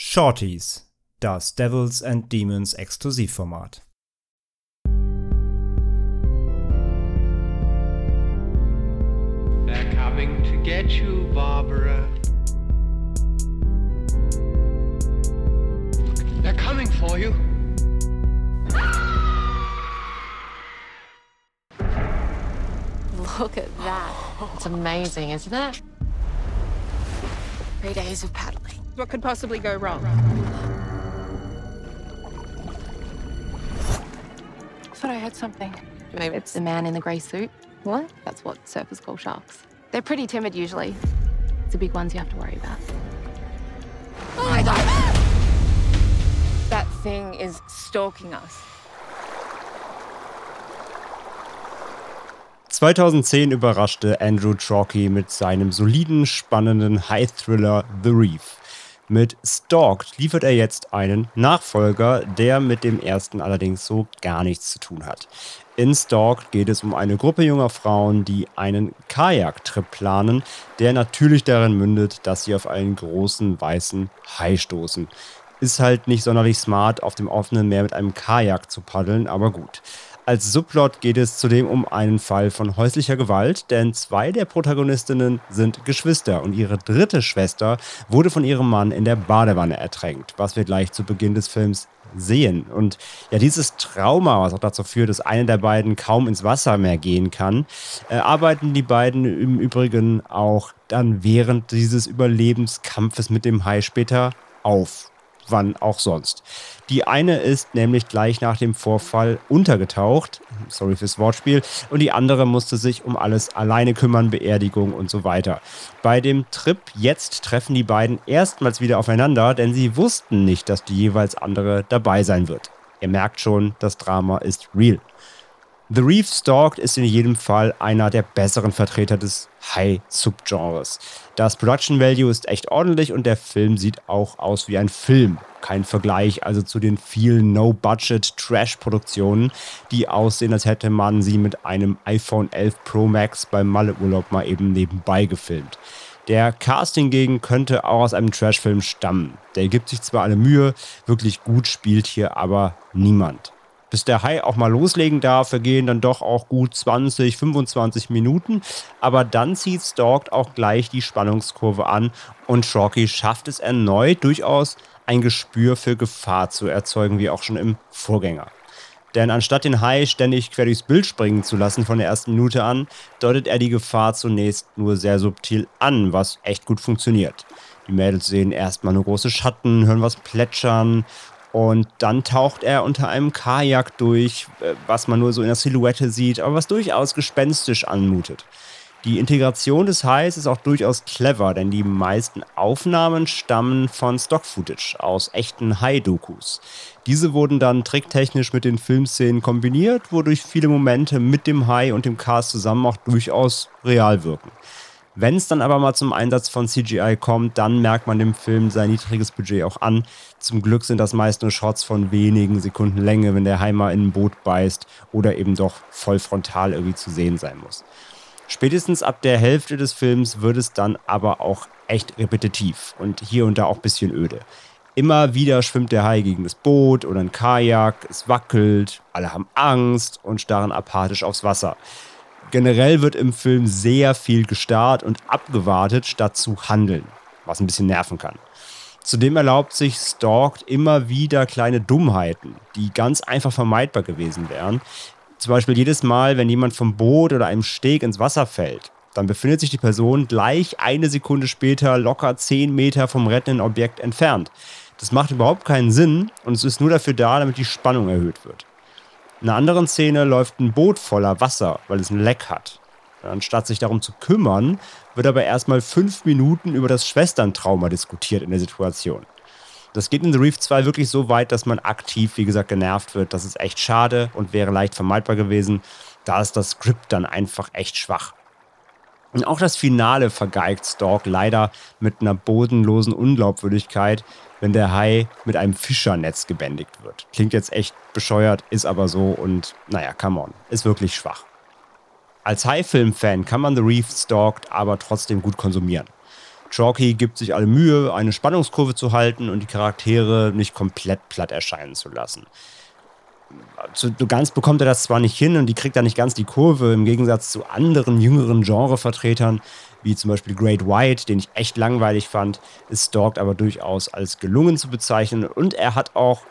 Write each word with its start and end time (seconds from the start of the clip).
Shorties, 0.00 0.82
das 1.18 1.50
Devils 1.50 2.00
and 2.00 2.28
Demons 2.28 2.72
Exklusivformat. 2.72 3.80
They're 9.66 9.92
coming 9.94 10.40
to 10.44 10.56
get 10.62 10.88
you, 10.90 11.28
Barbara. 11.34 12.08
They're 16.42 16.54
coming 16.54 16.86
for 16.86 17.18
you. 17.18 17.34
Look 23.40 23.58
at 23.58 23.76
that. 23.78 24.14
It's 24.54 24.66
amazing, 24.66 25.30
isn't 25.30 25.52
it? 25.52 25.82
Three 27.80 27.94
days 27.94 28.22
of 28.22 28.32
paddling. 28.32 28.67
What 28.98 29.08
could 29.10 29.22
possibly 29.22 29.60
go 29.60 29.76
wrong? 29.76 30.04
I 30.04 30.10
thought 34.92 35.12
I 35.12 35.18
heard 35.20 35.36
something. 35.36 35.72
Maybe 36.12 36.34
it's 36.34 36.54
the 36.54 36.60
man 36.60 36.84
in 36.84 36.94
the 36.94 37.00
grey 37.00 37.20
suit. 37.20 37.48
What? 37.84 38.12
That's 38.24 38.44
what 38.44 38.58
surfers 38.64 39.00
call 39.00 39.16
sharks. 39.16 39.62
They're 39.92 40.02
pretty 40.02 40.26
timid 40.26 40.52
usually. 40.52 40.96
It's 41.62 41.74
the 41.74 41.78
big 41.78 41.94
ones 41.94 42.12
you 42.12 42.18
have 42.18 42.28
to 42.30 42.36
worry 42.38 42.56
about. 42.56 42.76
Oh 44.36 44.50
my 44.50 44.64
god! 44.64 44.84
That 46.68 46.88
thing 47.04 47.34
is 47.34 47.60
stalking 47.68 48.34
us. 48.34 48.60
2010 52.70 53.52
überraschte 53.52 54.20
Andrew 54.20 54.56
Chalky 54.56 55.08
mit 55.08 55.30
seinem 55.30 55.70
soliden, 55.70 56.26
spannenden 56.26 57.08
High-Thriller 57.08 57.84
The 58.02 58.10
Reef. 58.10 58.56
Mit 59.10 59.38
Stalked 59.42 60.18
liefert 60.18 60.44
er 60.44 60.54
jetzt 60.54 60.92
einen 60.92 61.28
Nachfolger, 61.34 62.26
der 62.26 62.60
mit 62.60 62.84
dem 62.84 63.00
ersten 63.00 63.40
allerdings 63.40 63.86
so 63.86 64.06
gar 64.20 64.44
nichts 64.44 64.70
zu 64.70 64.80
tun 64.80 65.06
hat. 65.06 65.28
In 65.76 65.94
Stalked 65.94 66.50
geht 66.50 66.68
es 66.68 66.82
um 66.82 66.94
eine 66.94 67.16
Gruppe 67.16 67.42
junger 67.42 67.70
Frauen, 67.70 68.26
die 68.26 68.46
einen 68.54 68.94
Kajaktrip 69.08 69.90
planen, 69.90 70.42
der 70.78 70.92
natürlich 70.92 71.42
darin 71.42 71.78
mündet, 71.78 72.20
dass 72.24 72.44
sie 72.44 72.54
auf 72.54 72.66
einen 72.66 72.96
großen 72.96 73.58
weißen 73.58 74.10
Hai 74.38 74.58
stoßen. 74.58 75.08
Ist 75.60 75.80
halt 75.80 76.06
nicht 76.06 76.22
sonderlich 76.22 76.58
smart, 76.58 77.02
auf 77.02 77.14
dem 77.14 77.28
offenen 77.28 77.68
Meer 77.68 77.84
mit 77.84 77.94
einem 77.94 78.12
Kajak 78.12 78.70
zu 78.70 78.82
paddeln, 78.82 79.26
aber 79.26 79.50
gut. 79.52 79.80
Als 80.28 80.52
Subplot 80.52 81.00
geht 81.00 81.16
es 81.16 81.38
zudem 81.38 81.66
um 81.66 81.88
einen 81.88 82.18
Fall 82.18 82.50
von 82.50 82.76
häuslicher 82.76 83.16
Gewalt, 83.16 83.70
denn 83.70 83.94
zwei 83.94 84.30
der 84.30 84.44
Protagonistinnen 84.44 85.40
sind 85.48 85.86
Geschwister 85.86 86.42
und 86.42 86.52
ihre 86.52 86.76
dritte 86.76 87.22
Schwester 87.22 87.78
wurde 88.10 88.28
von 88.28 88.44
ihrem 88.44 88.68
Mann 88.68 88.90
in 88.90 89.06
der 89.06 89.16
Badewanne 89.16 89.78
ertränkt, 89.78 90.34
was 90.36 90.54
wir 90.54 90.64
gleich 90.64 90.92
zu 90.92 91.02
Beginn 91.02 91.34
des 91.34 91.48
Films 91.48 91.88
sehen. 92.14 92.64
Und 92.64 92.98
ja, 93.30 93.38
dieses 93.38 93.76
Trauma, 93.76 94.42
was 94.42 94.52
auch 94.52 94.58
dazu 94.58 94.84
führt, 94.84 95.08
dass 95.08 95.22
eine 95.22 95.46
der 95.46 95.56
beiden 95.56 95.96
kaum 95.96 96.28
ins 96.28 96.44
Wasser 96.44 96.76
mehr 96.76 96.98
gehen 96.98 97.30
kann, 97.30 97.64
äh, 98.10 98.16
arbeiten 98.16 98.74
die 98.74 98.82
beiden 98.82 99.24
im 99.24 99.58
Übrigen 99.58 100.20
auch 100.26 100.74
dann 100.88 101.24
während 101.24 101.70
dieses 101.70 102.06
Überlebenskampfes 102.06 103.30
mit 103.30 103.46
dem 103.46 103.64
Hai 103.64 103.80
später 103.80 104.32
auf 104.62 105.10
wann 105.50 105.76
auch 105.76 105.98
sonst. 105.98 106.42
Die 106.88 107.06
eine 107.06 107.38
ist 107.38 107.74
nämlich 107.74 108.08
gleich 108.08 108.40
nach 108.40 108.56
dem 108.56 108.74
Vorfall 108.74 109.38
untergetaucht, 109.48 110.40
sorry 110.68 110.96
fürs 110.96 111.18
Wortspiel, 111.18 111.62
und 111.90 112.00
die 112.00 112.12
andere 112.12 112.46
musste 112.46 112.76
sich 112.76 113.04
um 113.04 113.16
alles 113.16 113.54
alleine 113.54 113.94
kümmern, 113.94 114.30
Beerdigung 114.30 114.92
und 114.92 115.10
so 115.10 115.24
weiter. 115.24 115.60
Bei 116.02 116.20
dem 116.20 116.46
Trip 116.50 116.78
jetzt 116.94 117.42
treffen 117.44 117.74
die 117.74 117.82
beiden 117.82 118.20
erstmals 118.26 118.80
wieder 118.80 118.98
aufeinander, 118.98 119.54
denn 119.54 119.74
sie 119.74 119.96
wussten 119.96 120.44
nicht, 120.44 120.68
dass 120.68 120.84
die 120.84 120.96
jeweils 120.96 121.34
andere 121.34 121.84
dabei 121.88 122.22
sein 122.22 122.48
wird. 122.48 122.70
Ihr 123.00 123.08
merkt 123.08 123.40
schon, 123.40 123.76
das 123.78 123.96
Drama 123.96 124.38
ist 124.38 124.68
real. 124.74 124.98
The 125.90 126.02
Reef 126.02 126.28
Stalked 126.28 126.78
ist 126.78 126.98
in 126.98 127.04
jedem 127.04 127.34
Fall 127.34 127.74
einer 127.78 128.10
der 128.10 128.20
besseren 128.20 128.72
Vertreter 128.72 129.16
des 129.16 129.48
High-Subgenres. 129.74 130.98
Das 131.34 131.56
Production 131.56 131.98
Value 131.98 132.30
ist 132.30 132.46
echt 132.46 132.70
ordentlich 132.70 133.10
und 133.10 133.24
der 133.24 133.38
Film 133.38 133.78
sieht 133.78 134.06
auch 134.06 134.38
aus 134.38 134.68
wie 134.68 134.76
ein 134.76 134.90
Film. 134.90 135.38
Kein 135.62 135.84
Vergleich 135.84 136.44
also 136.44 136.60
zu 136.60 136.78
den 136.78 136.98
vielen 136.98 137.54
No-Budget-Trash-Produktionen, 137.54 139.50
die 139.90 140.10
aussehen, 140.10 140.52
als 140.52 140.66
hätte 140.66 140.90
man 140.90 141.22
sie 141.22 141.38
mit 141.38 141.64
einem 141.64 141.96
iPhone 142.04 142.52
11 142.52 142.84
Pro 142.84 143.06
Max 143.06 143.46
beim 143.46 143.68
Malle-Urlaub 143.68 144.30
mal 144.30 144.46
eben 144.46 144.74
nebenbei 144.74 145.24
gefilmt. 145.24 145.78
Der 146.28 146.52
Cast 146.52 146.96
hingegen 146.96 147.40
könnte 147.40 147.84
auch 147.84 148.02
aus 148.02 148.12
einem 148.12 148.30
Trash-Film 148.30 148.82
stammen. 148.82 149.38
Der 149.54 149.68
gibt 149.68 149.88
sich 149.88 150.02
zwar 150.02 150.24
eine 150.24 150.36
Mühe, 150.36 150.74
wirklich 151.06 151.42
gut 151.44 151.66
spielt 151.66 152.06
hier 152.06 152.36
aber 152.36 152.74
niemand. 152.92 153.54
Bis 153.90 154.04
der 154.04 154.22
Hai 154.22 154.44
auch 154.44 154.56
mal 154.56 154.70
loslegen 154.70 155.20
darf, 155.20 155.48
vergehen 155.48 155.86
dann 155.86 156.00
doch 156.00 156.20
auch 156.20 156.48
gut 156.48 156.74
20, 156.74 157.36
25 157.36 158.10
Minuten. 158.10 158.60
Aber 159.00 159.24
dann 159.24 159.56
zieht 159.56 159.82
Stalked 159.82 160.32
auch 160.32 160.54
gleich 160.54 160.90
die 160.90 161.02
Spannungskurve 161.02 161.86
an 161.86 162.10
und 162.46 162.66
Shorky 162.66 163.08
schafft 163.08 163.48
es 163.48 163.60
erneut, 163.60 164.24
durchaus 164.24 164.76
ein 165.06 165.22
Gespür 165.22 165.76
für 165.76 165.96
Gefahr 165.96 166.50
zu 166.50 166.66
erzeugen, 166.66 167.18
wie 167.18 167.30
auch 167.30 167.42
schon 167.42 167.56
im 167.56 167.76
Vorgänger. 167.90 168.48
Denn 169.14 169.30
anstatt 169.30 169.64
den 169.64 169.80
Hai 169.80 170.04
ständig 170.04 170.50
quer 170.50 170.66
durchs 170.66 170.82
Bild 170.82 171.06
springen 171.06 171.42
zu 171.42 171.56
lassen 171.56 171.86
von 171.86 171.96
der 171.96 172.08
ersten 172.08 172.34
Minute 172.34 172.62
an, 172.62 172.88
deutet 173.20 173.46
er 173.46 173.58
die 173.58 173.70
Gefahr 173.70 174.12
zunächst 174.12 174.68
nur 174.76 174.98
sehr 174.98 175.18
subtil 175.18 175.66
an, 175.78 176.12
was 176.12 176.38
echt 176.42 176.66
gut 176.66 176.80
funktioniert. 176.80 177.46
Die 177.88 177.92
Mädels 177.92 178.26
sehen 178.26 178.52
erstmal 178.52 178.92
nur 178.92 179.04
große 179.04 179.30
Schatten, 179.30 179.86
hören 179.86 180.02
was 180.02 180.16
plätschern 180.16 181.06
und 181.52 181.88
dann 181.98 182.24
taucht 182.24 182.62
er 182.62 182.84
unter 182.84 183.08
einem 183.08 183.32
Kajak 183.32 183.96
durch, 183.98 184.46
äh, 184.60 184.74
was 184.86 185.08
man 185.08 185.20
nur 185.20 185.32
so 185.32 185.42
in 185.42 185.48
der 185.48 185.56
Silhouette 185.56 186.10
sieht, 186.10 186.40
aber 186.40 186.54
was 186.54 186.66
durchaus 186.66 187.14
gespenstisch 187.14 187.84
anmutet. 187.84 188.44
Die 189.04 189.20
Integration 189.20 189.86
des 189.86 190.02
Hais 190.02 190.36
ist 190.36 190.48
auch 190.48 190.56
durchaus 190.56 191.04
clever, 191.04 191.54
denn 191.54 191.70
die 191.70 191.84
meisten 191.84 192.42
Aufnahmen 192.56 193.28
stammen 193.28 193.88
von 193.88 194.18
Stock-Footage 194.18 194.96
aus 194.98 195.30
echten 195.32 195.80
Hai-Dokus. 195.80 196.60
Diese 197.06 197.32
wurden 197.32 197.60
dann 197.60 197.84
tricktechnisch 197.84 198.52
mit 198.52 198.64
den 198.64 198.76
Filmszenen 198.76 199.40
kombiniert, 199.40 200.12
wodurch 200.12 200.42
viele 200.42 200.66
Momente 200.66 201.20
mit 201.20 201.46
dem 201.46 201.68
Hai 201.68 201.94
und 201.94 202.06
dem 202.06 202.16
Cast 202.16 202.50
zusammen 202.50 202.86
auch 202.86 202.96
durchaus 202.96 203.68
real 203.84 204.24
wirken. 204.24 204.50
Wenn 205.20 205.34
es 205.34 205.48
dann 205.48 205.62
aber 205.62 205.80
mal 205.80 205.94
zum 205.94 206.12
Einsatz 206.12 206.48
von 206.48 206.68
CGI 206.68 207.16
kommt, 207.18 207.58
dann 207.58 207.82
merkt 207.82 208.06
man 208.06 208.20
dem 208.20 208.34
Film 208.34 208.70
sein 208.70 208.92
niedriges 208.92 209.32
Budget 209.32 209.64
auch 209.64 209.80
an. 209.80 210.04
Zum 210.38 210.62
Glück 210.62 210.84
sind 210.84 210.98
das 210.98 211.12
meist 211.12 211.42
nur 211.42 211.50
Shots 211.50 211.82
von 211.82 212.12
wenigen 212.12 212.60
Sekunden 212.60 212.98
Länge, 212.98 213.34
wenn 213.34 213.42
der 213.42 213.58
Heimer 213.58 213.90
in 213.90 214.04
ein 214.04 214.12
Boot 214.12 214.44
beißt 214.44 214.86
oder 215.10 215.36
eben 215.36 215.56
doch 215.56 215.74
voll 215.90 216.20
frontal 216.20 216.72
irgendwie 216.72 216.94
zu 216.94 217.10
sehen 217.10 217.36
sein 217.36 217.58
muss. 217.58 217.82
Spätestens 218.46 219.02
ab 219.02 219.20
der 219.22 219.38
Hälfte 219.38 219.76
des 219.76 219.92
Films 219.92 220.40
wird 220.40 220.56
es 220.56 220.72
dann 220.72 220.96
aber 221.08 221.40
auch 221.40 221.66
echt 221.88 222.16
repetitiv 222.16 222.94
und 223.00 223.20
hier 223.20 223.44
und 223.44 223.58
da 223.58 223.64
auch 223.64 223.78
ein 223.78 223.82
bisschen 223.82 224.14
öde. 224.14 224.38
Immer 224.94 225.34
wieder 225.34 225.62
schwimmt 225.62 225.90
der 225.90 226.04
Hai 226.04 226.20
gegen 226.20 226.44
das 226.44 226.54
Boot 226.54 227.04
oder 227.04 227.18
ein 227.18 227.32
Kajak, 227.32 228.06
es 228.08 228.28
wackelt, 228.28 229.02
alle 229.12 229.32
haben 229.32 229.48
Angst 229.56 230.20
und 230.22 230.40
starren 230.40 230.70
apathisch 230.70 231.24
aufs 231.24 231.42
Wasser. 231.42 231.76
Generell 232.50 233.02
wird 233.02 233.14
im 233.14 233.32
Film 233.32 233.66
sehr 233.66 234.14
viel 234.14 234.46
gestarrt 234.46 235.02
und 235.02 235.18
abgewartet, 235.26 236.06
statt 236.06 236.36
zu 236.36 236.56
handeln, 236.68 237.04
was 237.44 237.60
ein 237.60 237.66
bisschen 237.66 237.86
nerven 237.86 238.16
kann. 238.16 238.36
Zudem 239.02 239.36
erlaubt 239.36 239.72
sich 239.72 239.96
Stalked 239.96 240.62
immer 240.62 241.08
wieder 241.08 241.46
kleine 241.46 241.80
Dummheiten, 241.80 242.56
die 242.76 242.90
ganz 242.92 243.20
einfach 243.20 243.52
vermeidbar 243.52 244.02
gewesen 244.02 244.48
wären. 244.48 244.80
Zum 245.38 245.52
Beispiel 245.52 245.76
jedes 245.76 246.02
Mal, 246.02 246.36
wenn 246.36 246.48
jemand 246.48 246.74
vom 246.74 246.96
Boot 246.96 247.32
oder 247.32 247.46
einem 247.46 247.62
Steg 247.62 248.02
ins 248.02 248.18
Wasser 248.18 248.46
fällt, 248.46 248.92
dann 249.14 249.26
befindet 249.26 249.60
sich 249.60 249.70
die 249.70 249.78
Person 249.78 250.28
gleich 250.28 250.80
eine 250.80 251.08
Sekunde 251.08 251.48
später 251.48 251.98
locker 251.98 252.36
10 252.36 252.74
Meter 252.74 253.08
vom 253.08 253.26
rettenden 253.26 253.60
Objekt 253.60 254.00
entfernt. 254.00 254.50
Das 254.98 255.12
macht 255.12 255.30
überhaupt 255.30 255.64
keinen 255.64 255.90
Sinn 255.90 256.30
und 256.44 256.54
es 256.54 256.64
ist 256.64 256.80
nur 256.80 256.90
dafür 256.90 257.14
da, 257.14 257.40
damit 257.40 257.56
die 257.56 257.64
Spannung 257.64 258.08
erhöht 258.08 258.44
wird. 258.44 258.67
In 259.40 259.48
einer 259.48 259.56
anderen 259.56 259.86
Szene 259.86 260.24
läuft 260.24 260.58
ein 260.58 260.72
Boot 260.72 260.98
voller 260.98 261.40
Wasser, 261.40 261.78
weil 261.86 262.00
es 262.00 262.10
ein 262.10 262.18
Leck 262.18 262.46
hat. 262.46 262.80
Anstatt 263.22 263.68
sich 263.68 263.78
darum 263.78 264.02
zu 264.02 264.12
kümmern, 264.12 264.80
wird 265.14 265.28
aber 265.28 265.44
erstmal 265.44 265.80
fünf 265.80 266.24
Minuten 266.24 266.74
über 266.74 266.88
das 266.88 267.06
Schwesterntrauma 267.06 267.88
diskutiert 267.88 268.42
in 268.42 268.50
der 268.50 268.58
Situation. 268.58 269.26
Das 269.92 270.10
geht 270.10 270.24
in 270.24 270.32
The 270.32 270.38
Reef 270.38 270.58
2 270.58 270.84
wirklich 270.84 271.08
so 271.08 271.28
weit, 271.28 271.52
dass 271.52 271.66
man 271.66 271.78
aktiv, 271.78 272.32
wie 272.36 272.44
gesagt, 272.44 272.68
genervt 272.68 273.14
wird. 273.14 273.32
Das 273.32 273.44
ist 273.44 273.60
echt 273.60 273.78
schade 273.78 274.30
und 274.34 274.52
wäre 274.52 274.72
leicht 274.72 274.96
vermeidbar 274.96 275.36
gewesen. 275.36 275.82
Da 276.24 276.40
ist 276.40 276.56
das 276.56 276.70
Skript 276.70 277.12
dann 277.12 277.24
einfach 277.24 277.70
echt 277.72 277.96
schwach. 277.96 278.34
Und 279.32 279.46
auch 279.46 279.58
das 279.58 279.76
Finale 279.76 280.30
vergeigt 280.30 280.86
Stork 280.86 281.26
leider 281.26 281.70
mit 282.00 282.20
einer 282.20 282.34
bodenlosen 282.34 283.12
Unglaubwürdigkeit, 283.12 284.24
wenn 284.60 284.72
der 284.72 284.92
Hai 284.92 285.28
mit 285.44 285.56
einem 285.56 285.74
Fischernetz 285.74 286.46
gebändigt 286.46 287.02
wird. 287.04 287.26
Klingt 287.32 287.52
jetzt 287.52 287.72
echt 287.72 287.94
bescheuert, 288.14 288.64
ist 288.70 288.86
aber 288.86 289.08
so 289.08 289.30
und 289.30 289.74
naja, 289.88 290.12
come 290.12 290.40
on, 290.40 290.54
ist 290.70 290.84
wirklich 290.84 291.14
schwach. 291.14 291.44
Als 292.42 292.64
Hai-Film-Fan 292.64 293.44
kann 293.44 293.60
man 293.60 293.76
The 293.76 293.82
Reef 293.82 294.10
Stalked 294.10 294.72
aber 294.72 294.98
trotzdem 294.98 295.42
gut 295.42 295.58
konsumieren. 295.58 296.06
Chalky 296.70 297.14
gibt 297.14 297.38
sich 297.38 297.54
alle 297.54 297.66
Mühe, 297.66 298.12
eine 298.12 298.32
Spannungskurve 298.32 298.94
zu 298.94 299.12
halten 299.12 299.48
und 299.48 299.60
die 299.60 299.66
Charaktere 299.66 300.52
nicht 300.54 300.74
komplett 300.74 301.28
platt 301.28 301.52
erscheinen 301.52 301.94
zu 301.94 302.08
lassen. 302.08 302.46
So 303.94 304.10
ganz 304.28 304.50
bekommt 304.50 304.82
er 304.82 304.84
das 304.84 305.04
zwar 305.04 305.20
nicht 305.20 305.36
hin 305.36 305.56
und 305.56 305.66
die 305.66 305.74
kriegt 305.74 305.96
da 305.96 306.02
nicht 306.02 306.16
ganz 306.16 306.34
die 306.34 306.44
Kurve, 306.44 306.92
im 306.92 307.04
Gegensatz 307.04 307.50
zu 307.50 307.64
anderen 307.66 308.20
jüngeren 308.20 308.62
Genrevertretern, 308.62 309.60
wie 310.02 310.14
zum 310.14 310.30
Beispiel 310.30 310.54
Great 310.54 310.86
White, 310.86 311.26
den 311.26 311.38
ich 311.38 311.48
echt 311.54 311.76
langweilig 311.76 312.28
fand, 312.28 312.60
ist 312.88 313.06
Stalked 313.06 313.38
aber 313.38 313.54
durchaus 313.54 314.08
als 314.08 314.38
gelungen 314.38 314.76
zu 314.76 314.88
bezeichnen 314.88 315.44
und 315.44 315.74
er 315.74 315.94
hat 315.94 316.14
auch 316.14 316.42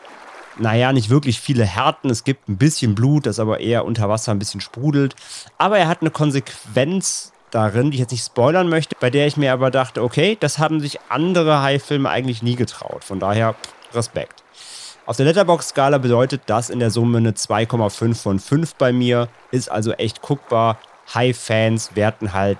naja, 0.58 0.92
nicht 0.92 1.08
wirklich 1.08 1.40
viele 1.40 1.64
Härten. 1.64 2.10
Es 2.10 2.24
gibt 2.24 2.48
ein 2.48 2.56
bisschen 2.56 2.94
Blut, 2.94 3.26
das 3.26 3.38
aber 3.38 3.60
eher 3.60 3.84
unter 3.84 4.08
Wasser 4.08 4.32
ein 4.32 4.40
bisschen 4.40 4.60
sprudelt. 4.60 5.14
Aber 5.56 5.78
er 5.78 5.86
hat 5.86 6.00
eine 6.00 6.10
Konsequenz 6.10 7.32
darin, 7.50 7.90
die 7.90 7.96
ich 7.96 8.00
jetzt 8.00 8.10
nicht 8.10 8.26
spoilern 8.26 8.68
möchte, 8.68 8.96
bei 8.98 9.10
der 9.10 9.26
ich 9.26 9.36
mir 9.36 9.52
aber 9.52 9.70
dachte, 9.70 10.02
okay, 10.02 10.36
das 10.40 10.58
haben 10.58 10.80
sich 10.80 10.98
andere 11.08 11.62
High-Filme 11.62 12.10
eigentlich 12.10 12.42
nie 12.42 12.56
getraut. 12.56 13.04
Von 13.04 13.20
daher 13.20 13.54
Respekt. 13.94 14.42
Auf 15.08 15.16
der 15.16 15.24
Letterbox-Skala 15.24 15.96
bedeutet 15.96 16.42
das 16.48 16.68
in 16.68 16.80
der 16.80 16.90
Summe 16.90 17.16
eine 17.16 17.30
2,5 17.30 18.14
von 18.14 18.38
5 18.38 18.74
bei 18.74 18.92
mir. 18.92 19.30
Ist 19.50 19.70
also 19.70 19.92
echt 19.92 20.20
guckbar. 20.20 20.76
High-Fans 21.14 21.96
werten 21.96 22.34
halt 22.34 22.58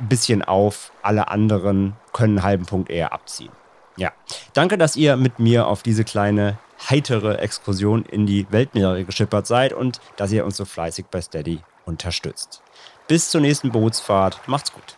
ein 0.00 0.08
bisschen 0.08 0.42
auf. 0.42 0.90
Alle 1.02 1.28
anderen 1.28 1.94
können 2.14 2.38
einen 2.38 2.44
halben 2.44 2.64
Punkt 2.64 2.88
eher 2.88 3.12
abziehen. 3.12 3.52
Ja, 3.98 4.10
danke, 4.54 4.78
dass 4.78 4.96
ihr 4.96 5.18
mit 5.18 5.38
mir 5.38 5.66
auf 5.66 5.82
diese 5.82 6.02
kleine 6.02 6.56
heitere 6.88 7.36
Exkursion 7.36 8.06
in 8.06 8.24
die 8.24 8.46
Weltmeere 8.50 9.04
geschippert 9.04 9.46
seid 9.46 9.74
und 9.74 10.00
dass 10.16 10.32
ihr 10.32 10.46
uns 10.46 10.56
so 10.56 10.64
fleißig 10.64 11.08
bei 11.10 11.20
Steady 11.20 11.60
unterstützt. 11.84 12.62
Bis 13.06 13.28
zur 13.28 13.42
nächsten 13.42 13.70
Bootsfahrt. 13.70 14.40
Macht's 14.46 14.72
gut. 14.72 14.96